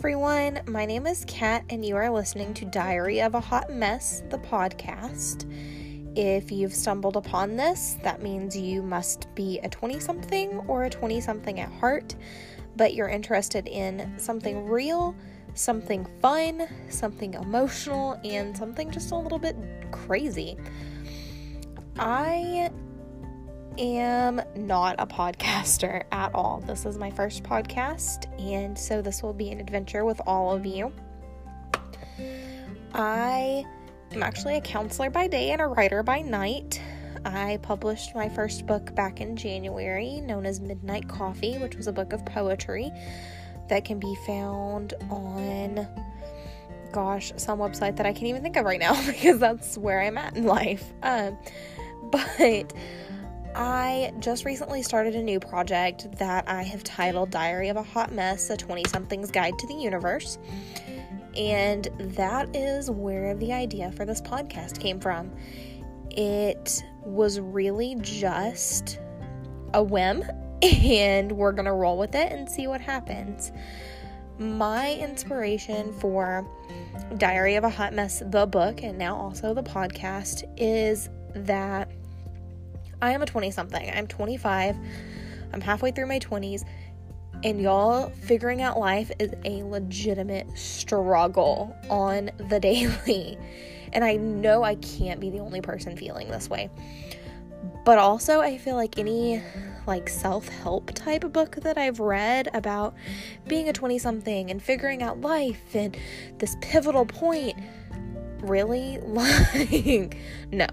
everyone. 0.00 0.58
My 0.66 0.86
name 0.86 1.06
is 1.06 1.26
Cat, 1.26 1.62
and 1.68 1.84
you 1.84 1.94
are 1.94 2.08
listening 2.08 2.54
to 2.54 2.64
Diary 2.64 3.20
of 3.20 3.34
a 3.34 3.40
Hot 3.40 3.70
Mess, 3.70 4.22
the 4.30 4.38
podcast. 4.38 5.44
If 6.16 6.50
you've 6.50 6.72
stumbled 6.72 7.18
upon 7.18 7.54
this, 7.54 7.98
that 8.02 8.22
means 8.22 8.56
you 8.56 8.80
must 8.80 9.26
be 9.34 9.58
a 9.58 9.68
20 9.68 10.00
something 10.00 10.56
or 10.68 10.84
a 10.84 10.90
20 10.90 11.20
something 11.20 11.60
at 11.60 11.70
heart, 11.70 12.16
but 12.76 12.94
you're 12.94 13.10
interested 13.10 13.68
in 13.68 14.10
something 14.18 14.64
real, 14.64 15.14
something 15.52 16.06
fun, 16.22 16.66
something 16.88 17.34
emotional, 17.34 18.18
and 18.24 18.56
something 18.56 18.90
just 18.90 19.10
a 19.10 19.16
little 19.16 19.38
bit 19.38 19.54
crazy. 19.92 20.56
I 21.98 22.70
am 23.78 24.40
not 24.56 24.96
a 24.98 25.06
podcaster 25.06 26.04
at 26.12 26.34
all. 26.34 26.62
This 26.66 26.86
is 26.86 26.98
my 26.98 27.10
first 27.10 27.42
podcast, 27.42 28.26
and 28.40 28.78
so 28.78 29.02
this 29.02 29.22
will 29.22 29.32
be 29.32 29.50
an 29.50 29.60
adventure 29.60 30.04
with 30.04 30.20
all 30.26 30.52
of 30.52 30.66
you. 30.66 30.92
I 32.92 33.64
am 34.12 34.22
actually 34.22 34.56
a 34.56 34.60
counselor 34.60 35.10
by 35.10 35.28
day 35.28 35.50
and 35.50 35.60
a 35.60 35.66
writer 35.66 36.02
by 36.02 36.20
night. 36.22 36.80
I 37.24 37.58
published 37.62 38.14
my 38.14 38.28
first 38.28 38.66
book 38.66 38.94
back 38.94 39.20
in 39.20 39.36
January, 39.36 40.20
known 40.20 40.46
as 40.46 40.60
Midnight 40.60 41.08
Coffee, 41.08 41.58
which 41.58 41.76
was 41.76 41.86
a 41.86 41.92
book 41.92 42.12
of 42.12 42.24
poetry 42.24 42.90
that 43.68 43.84
can 43.84 43.98
be 43.98 44.14
found 44.26 44.94
on, 45.10 45.86
gosh, 46.92 47.32
some 47.36 47.58
website 47.58 47.96
that 47.96 48.06
I 48.06 48.12
can't 48.12 48.26
even 48.26 48.42
think 48.42 48.56
of 48.56 48.64
right 48.64 48.80
now 48.80 48.94
because 49.06 49.38
that's 49.38 49.78
where 49.78 50.00
I'm 50.00 50.18
at 50.18 50.36
in 50.36 50.44
life. 50.44 50.92
Um, 51.02 51.38
but 52.10 52.72
I 53.54 54.12
just 54.20 54.44
recently 54.44 54.82
started 54.82 55.14
a 55.14 55.22
new 55.22 55.40
project 55.40 56.10
that 56.18 56.48
I 56.48 56.62
have 56.62 56.84
titled 56.84 57.30
Diary 57.30 57.68
of 57.68 57.76
a 57.76 57.82
Hot 57.82 58.12
Mess 58.12 58.48
A 58.50 58.56
20 58.56 58.84
Something's 58.88 59.30
Guide 59.30 59.58
to 59.58 59.66
the 59.66 59.74
Universe. 59.74 60.38
And 61.36 61.88
that 62.16 62.54
is 62.54 62.90
where 62.90 63.34
the 63.34 63.52
idea 63.52 63.92
for 63.92 64.04
this 64.04 64.20
podcast 64.20 64.80
came 64.80 65.00
from. 65.00 65.32
It 66.10 66.82
was 67.04 67.40
really 67.40 67.96
just 68.00 68.98
a 69.74 69.82
whim, 69.82 70.24
and 70.62 71.32
we're 71.32 71.52
going 71.52 71.66
to 71.66 71.72
roll 71.72 71.98
with 71.98 72.14
it 72.14 72.32
and 72.32 72.48
see 72.48 72.66
what 72.66 72.80
happens. 72.80 73.52
My 74.38 74.94
inspiration 74.94 75.92
for 75.94 76.46
Diary 77.18 77.56
of 77.56 77.64
a 77.64 77.68
Hot 77.68 77.92
Mess, 77.92 78.22
the 78.26 78.46
book, 78.46 78.82
and 78.82 78.96
now 78.96 79.16
also 79.16 79.54
the 79.54 79.62
podcast, 79.62 80.44
is 80.56 81.10
that 81.34 81.89
I 83.02 83.12
am 83.12 83.22
a 83.22 83.26
20 83.26 83.50
something. 83.50 83.90
I'm 83.94 84.06
25. 84.06 84.76
I'm 85.52 85.60
halfway 85.60 85.90
through 85.90 86.06
my 86.06 86.18
20s. 86.18 86.64
And 87.42 87.60
y'all, 87.60 88.10
figuring 88.10 88.60
out 88.60 88.78
life 88.78 89.10
is 89.18 89.32
a 89.44 89.62
legitimate 89.62 90.56
struggle 90.58 91.74
on 91.88 92.30
the 92.48 92.60
daily. 92.60 93.38
And 93.92 94.04
I 94.04 94.16
know 94.16 94.62
I 94.62 94.74
can't 94.76 95.20
be 95.20 95.30
the 95.30 95.38
only 95.38 95.60
person 95.60 95.96
feeling 95.96 96.28
this 96.28 96.50
way. 96.50 96.70
But 97.84 97.98
also, 97.98 98.40
I 98.40 98.58
feel 98.58 98.76
like 98.76 98.98
any 98.98 99.42
like 99.86 100.08
self-help 100.08 100.92
type 100.92 101.32
book 101.32 101.56
that 101.62 101.78
I've 101.78 102.00
read 102.00 102.48
about 102.52 102.94
being 103.48 103.68
a 103.68 103.72
20 103.72 103.98
something 103.98 104.50
and 104.50 104.62
figuring 104.62 105.02
out 105.02 105.20
life 105.20 105.74
and 105.74 105.96
this 106.38 106.56
pivotal 106.60 107.06
point 107.06 107.56
really 108.42 108.98
like 109.04 110.16
no 110.52 110.66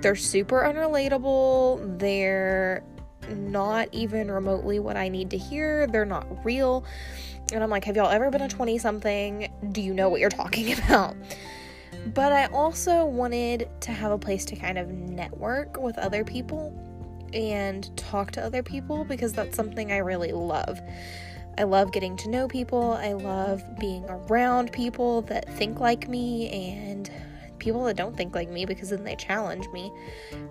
they're 0.00 0.16
super 0.16 0.62
unrelatable. 0.62 1.98
They're 1.98 2.82
not 3.28 3.88
even 3.92 4.30
remotely 4.30 4.78
what 4.78 4.96
I 4.96 5.08
need 5.08 5.30
to 5.30 5.38
hear. 5.38 5.86
They're 5.86 6.04
not 6.04 6.44
real. 6.44 6.84
And 7.52 7.62
I'm 7.62 7.70
like, 7.70 7.84
have 7.84 7.96
y'all 7.96 8.10
ever 8.10 8.30
been 8.30 8.42
a 8.42 8.48
20 8.48 8.78
something? 8.78 9.52
Do 9.72 9.80
you 9.80 9.94
know 9.94 10.08
what 10.08 10.20
you're 10.20 10.30
talking 10.30 10.72
about? 10.84 11.16
But 12.14 12.32
I 12.32 12.46
also 12.46 13.04
wanted 13.04 13.68
to 13.80 13.92
have 13.92 14.12
a 14.12 14.18
place 14.18 14.44
to 14.46 14.56
kind 14.56 14.78
of 14.78 14.88
network 14.88 15.80
with 15.80 15.98
other 15.98 16.24
people 16.24 16.72
and 17.32 17.94
talk 17.96 18.30
to 18.32 18.42
other 18.42 18.62
people 18.62 19.04
because 19.04 19.32
that's 19.32 19.56
something 19.56 19.92
I 19.92 19.98
really 19.98 20.32
love. 20.32 20.80
I 21.58 21.64
love 21.64 21.92
getting 21.92 22.16
to 22.18 22.30
know 22.30 22.46
people. 22.46 22.92
I 22.92 23.12
love 23.12 23.62
being 23.80 24.04
around 24.08 24.72
people 24.72 25.22
that 25.22 25.52
think 25.54 25.80
like 25.80 26.08
me 26.08 26.48
and 26.48 27.10
people 27.58 27.84
that 27.84 27.96
don't 27.96 28.16
think 28.16 28.34
like 28.34 28.48
me 28.48 28.64
because 28.64 28.90
then 28.90 29.04
they 29.04 29.16
challenge 29.16 29.68
me 29.68 29.92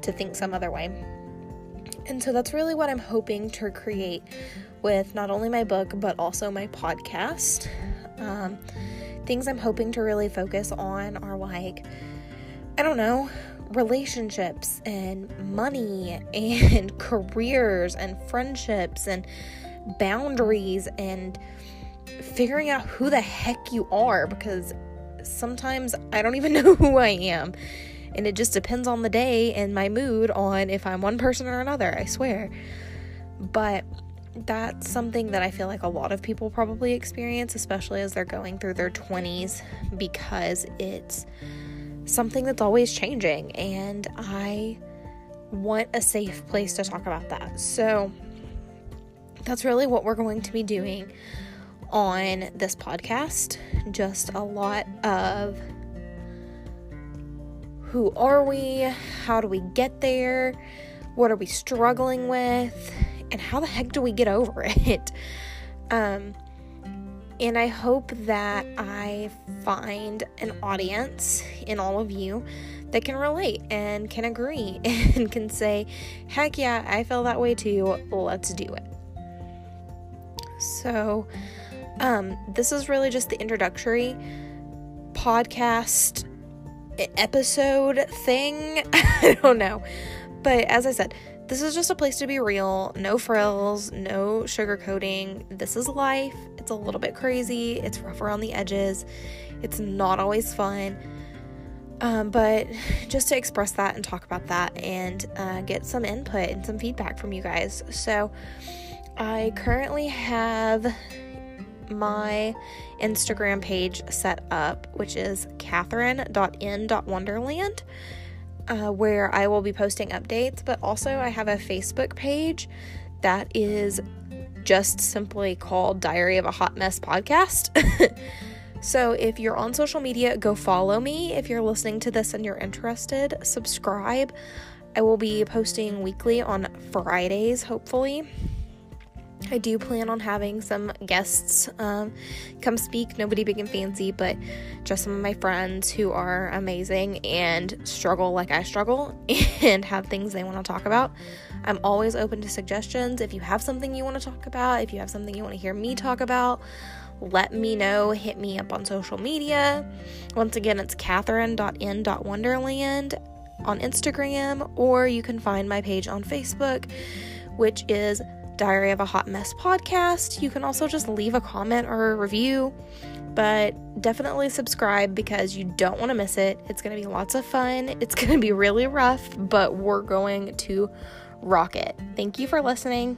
to 0.02 0.12
think 0.12 0.36
some 0.36 0.54
other 0.54 0.72
way. 0.72 0.86
And 2.08 2.22
so 2.22 2.32
that's 2.32 2.54
really 2.54 2.76
what 2.76 2.90
I'm 2.90 3.00
hoping 3.00 3.50
to 3.52 3.70
create 3.72 4.24
with 4.82 5.14
not 5.16 5.30
only 5.30 5.50
my 5.50 5.64
book 5.64 5.94
but 5.96 6.16
also 6.18 6.50
my 6.50 6.68
podcast. 6.68 7.68
Um, 8.20 8.58
things 9.26 9.48
I'm 9.48 9.58
hoping 9.58 9.92
to 9.94 10.02
really 10.02 10.30
focus 10.30 10.72
on 10.72 11.18
are 11.18 11.38
like, 11.38 11.86
I 12.78 12.84
don't 12.84 12.98
know, 12.98 13.30
relationships 13.72 14.82
and 14.86 15.30
money 15.54 16.20
and 16.34 16.98
careers 16.98 17.96
and 17.96 18.22
friendships 18.24 19.08
and 19.08 19.28
boundaries 20.00 20.88
and 20.98 21.38
figuring 22.22 22.70
out 22.70 22.86
who 22.86 23.10
the 23.10 23.22
heck 23.22 23.72
you 23.72 23.88
are 23.92 24.28
because 24.28 24.74
sometimes 25.28 25.96
I 26.12 26.22
don't 26.22 26.36
even 26.36 26.54
know 26.54 26.76
who 26.76 26.98
I 26.98 27.10
am. 27.10 27.54
And 28.16 28.26
it 28.26 28.36
just 28.36 28.54
depends 28.54 28.88
on 28.88 29.02
the 29.02 29.10
day 29.10 29.54
and 29.54 29.76
my 29.76 29.90
mood 29.90 30.32
on 30.32 30.70
if 30.70 30.88
I'm 30.88 31.02
one 31.02 31.18
person 31.18 31.46
or 31.48 31.60
another, 31.60 31.96
I 31.98 32.06
swear. 32.06 32.50
But 33.40 33.84
that's 34.46 34.90
something 34.90 35.32
that 35.32 35.42
I 35.42 35.52
feel 35.52 35.68
like 35.68 35.84
a 35.84 35.88
lot 35.88 36.12
of 36.12 36.22
people 36.22 36.50
probably 36.50 36.94
experience, 36.94 37.56
especially 37.56 38.02
as 38.02 38.14
they're 38.14 38.26
going 38.26 38.60
through 38.60 38.76
their 38.76 38.90
20s, 38.90 39.62
because 39.98 40.66
it's 40.80 41.26
something 42.06 42.46
that's 42.46 42.62
always 42.62 42.94
changing. 42.94 43.52
And 43.56 44.08
I 44.18 44.78
want 45.52 45.90
a 45.94 46.02
safe 46.02 46.46
place 46.48 46.74
to 46.74 46.84
talk 46.84 47.02
about 47.02 47.30
that. 47.30 47.60
So 47.60 48.12
that's 49.44 49.64
really 49.64 49.88
what 49.88 50.04
we're 50.04 50.16
going 50.16 50.42
to 50.42 50.52
be 50.52 50.64
doing 50.64 51.12
on 51.92 52.50
this 52.56 52.76
podcast. 52.76 53.58
Just 53.92 54.34
a 54.34 54.40
lot 54.44 54.86
of 55.04 55.60
who 57.82 58.12
are 58.16 58.44
we? 58.44 58.88
How 59.26 59.42
do 59.42 59.48
we 59.48 59.62
get 59.74 60.02
there? 60.02 60.54
What 61.16 61.32
are 61.32 61.36
we 61.36 61.46
struggling 61.46 62.28
with? 62.28 62.94
And 63.32 63.40
how 63.40 63.60
the 63.60 63.68
heck 63.68 63.92
do 63.92 64.02
we 64.02 64.12
get 64.12 64.28
over 64.28 64.64
it? 64.66 65.12
Um, 65.90 66.34
and 67.40 67.58
I 67.58 67.68
hope 67.68 68.12
that 68.26 68.66
I 68.78 69.30
find 69.64 70.24
an 70.40 70.54
audience 70.64 71.44
in 71.66 71.80
all 71.80 72.00
of 72.00 72.12
you 72.12 72.44
that 72.92 73.06
can 73.06 73.16
relate 73.16 73.62
and 73.70 74.10
can 74.10 74.26
agree 74.26 74.80
and 74.86 75.32
can 75.32 75.50
say, 75.50 75.86
heck 76.28 76.58
yeah, 76.58 76.84
I 76.88 77.04
feel 77.04 77.24
that 77.24 77.40
way 77.40 77.54
too. 77.54 77.98
Let's 78.12 78.54
do 78.54 78.74
it. 78.74 78.84
So, 80.60 81.28
um, 82.00 82.38
this 82.54 82.72
is 82.72 82.90
really 82.90 83.10
just 83.10 83.30
the 83.30 83.40
introductory 83.40 84.16
podcast 85.14 86.26
episode 87.18 88.08
thing. 88.26 88.84
I 88.94 89.38
don't 89.42 89.58
know. 89.58 89.84
But 90.44 90.66
as 90.66 90.86
I 90.86 90.92
said, 90.92 91.14
this 91.48 91.62
is 91.62 91.74
just 91.74 91.90
a 91.90 91.96
place 91.96 92.18
to 92.20 92.28
be 92.28 92.40
real. 92.40 92.92
No 92.96 93.18
frills, 93.18 93.92
no 93.92 94.42
sugarcoating. 94.42 95.46
This 95.50 95.76
is 95.76 95.88
life. 95.88 96.36
It's 96.58 96.72
a 96.72 96.76
little 96.76 97.00
bit 97.00 97.16
crazy. 97.16 97.80
It's 97.80 98.00
rough 98.00 98.22
around 98.22 98.42
the 98.42 98.54
edges. 98.54 99.06
It's 99.62 99.80
not 99.80 100.20
always 100.20 100.54
fun. 100.54 100.98
Um, 102.00 102.30
but 102.30 102.68
just 103.08 103.30
to 103.30 103.38
express 103.38 103.72
that 103.72 103.96
and 103.96 104.04
talk 104.04 104.24
about 104.24 104.46
that 104.48 104.78
and 104.78 105.26
uh, 105.36 105.62
get 105.62 105.86
some 105.86 106.06
input 106.06 106.50
and 106.50 106.64
some 106.66 106.78
feedback 106.78 107.18
from 107.18 107.34
you 107.34 107.42
guys. 107.42 107.84
So, 107.90 108.32
I 109.18 109.52
currently 109.56 110.08
have 110.10 110.94
my 111.92 112.56
Instagram 113.02 113.62
page 113.62 114.02
set 114.10 114.44
up, 114.52 114.88
which 114.94 115.16
is 115.16 115.48
catherine.in.wonderland, 115.58 117.84
uh, 118.68 118.92
where 118.92 119.34
I 119.34 119.48
will 119.48 119.62
be 119.62 119.74
posting 119.74 120.10
updates. 120.10 120.64
But 120.64 120.80
also, 120.82 121.18
I 121.18 121.30
have 121.30 121.48
a 121.48 121.58
Facebook 121.58 122.16
page 122.16 122.70
that 123.22 123.52
is 123.56 124.00
just 124.64 125.00
simply 125.00 125.56
called 125.56 126.00
Diary 126.00 126.38
of 126.38 126.46
a 126.46 126.52
Hot 126.52 126.76
Mess 126.76 127.00
Podcast. 127.00 127.72
so, 128.82 129.14
if 129.14 129.40
you're 129.40 129.58
on 129.58 129.74
social 129.74 130.02
media, 130.02 130.38
go 130.38 130.56
follow 130.56 131.00
me. 131.00 131.34
If 131.34 131.50
you're 131.50 131.62
listening 131.62 132.00
to 132.02 132.12
this 132.12 132.34
and 132.34 132.44
you're 132.44 132.58
interested, 132.58 133.36
subscribe. 133.44 134.34
I 134.96 135.02
will 135.02 135.18
be 135.18 135.46
posting 135.46 136.02
weekly 136.02 136.42
on 136.42 136.68
Fridays, 136.92 137.64
hopefully. 137.64 138.28
I 139.52 139.60
do 139.60 139.80
plan 139.80 140.10
on 140.10 140.20
having 140.20 140.62
some 140.62 140.92
guests 141.06 141.70
um, 141.80 142.14
come 142.62 142.76
speak, 142.76 143.18
nobody 143.18 143.44
big 143.44 143.60
and 143.60 143.70
fancy, 143.70 144.12
but 144.12 144.36
just 144.84 145.04
some 145.04 145.14
of 145.14 145.22
my 145.22 145.34
friends 145.36 145.90
who 145.90 146.12
are 146.12 146.50
amazing 146.50 147.26
and 147.26 147.88
struggle 147.88 148.34
like 148.34 148.52
I 148.52 148.64
struggle 148.64 149.18
and 149.62 149.86
have 149.86 150.08
things 150.08 150.34
they 150.34 150.44
want 150.44 150.58
to 150.58 150.64
talk 150.64 150.86
about. 150.86 151.12
I'm 151.64 151.80
always 151.84 152.16
open 152.16 152.42
to 152.42 152.50
suggestions. 152.50 153.22
If 153.22 153.34
you 153.34 153.40
have 153.42 153.62
something 153.62 153.96
you 153.96 154.04
want 154.04 154.20
to 154.20 154.26
talk 154.26 154.48
about, 154.48 154.82
if 154.82 154.92
you 154.92 155.00
have 155.00 155.10
something 155.10 155.36
you 155.36 155.44
want 155.44 155.54
to 155.54 155.60
hear 155.60 155.74
me 155.74 155.96
talk 155.96 156.20
about, 156.20 156.60
let 157.22 157.54
me 157.54 157.76
know. 157.76 158.12
Hit 158.12 158.38
me 158.38 158.60
up 158.60 158.72
on 158.74 158.86
social 158.86 159.18
media. 159.18 159.84
Once 160.36 160.56
again, 160.56 160.80
it's 160.80 160.94
catherine.n.wonderland 160.96 163.16
on 163.66 163.80
Instagram, 163.80 164.70
or 164.76 165.08
you 165.08 165.24
can 165.24 165.40
find 165.40 165.68
my 165.68 165.82
page 165.82 166.08
on 166.08 166.24
Facebook, 166.24 166.88
which 167.58 167.84
is 167.88 168.22
Diary 168.58 168.92
of 168.92 169.00
a 169.00 169.06
Hot 169.06 169.28
Mess 169.28 169.54
podcast. 169.54 170.42
You 170.42 170.50
can 170.50 170.64
also 170.64 170.88
just 170.88 171.08
leave 171.08 171.36
a 171.36 171.42
comment 171.42 171.88
or 171.88 172.12
a 172.12 172.16
review, 172.16 172.74
but 173.36 173.76
definitely 174.02 174.50
subscribe 174.50 175.16
because 175.16 175.56
you 175.56 175.66
don't 175.78 176.00
want 176.00 176.10
to 176.10 176.16
miss 176.16 176.38
it. 176.38 176.60
It's 176.68 176.82
going 176.82 176.96
to 176.96 177.02
be 177.02 177.08
lots 177.08 177.36
of 177.36 177.46
fun. 177.46 177.96
It's 178.02 178.16
going 178.16 178.34
to 178.34 178.40
be 178.40 178.52
really 178.52 178.88
rough, 178.88 179.30
but 179.38 179.76
we're 179.76 180.02
going 180.02 180.56
to 180.56 180.90
rock 181.42 181.76
it. 181.76 181.98
Thank 182.16 182.40
you 182.40 182.48
for 182.48 182.62
listening. 182.62 183.18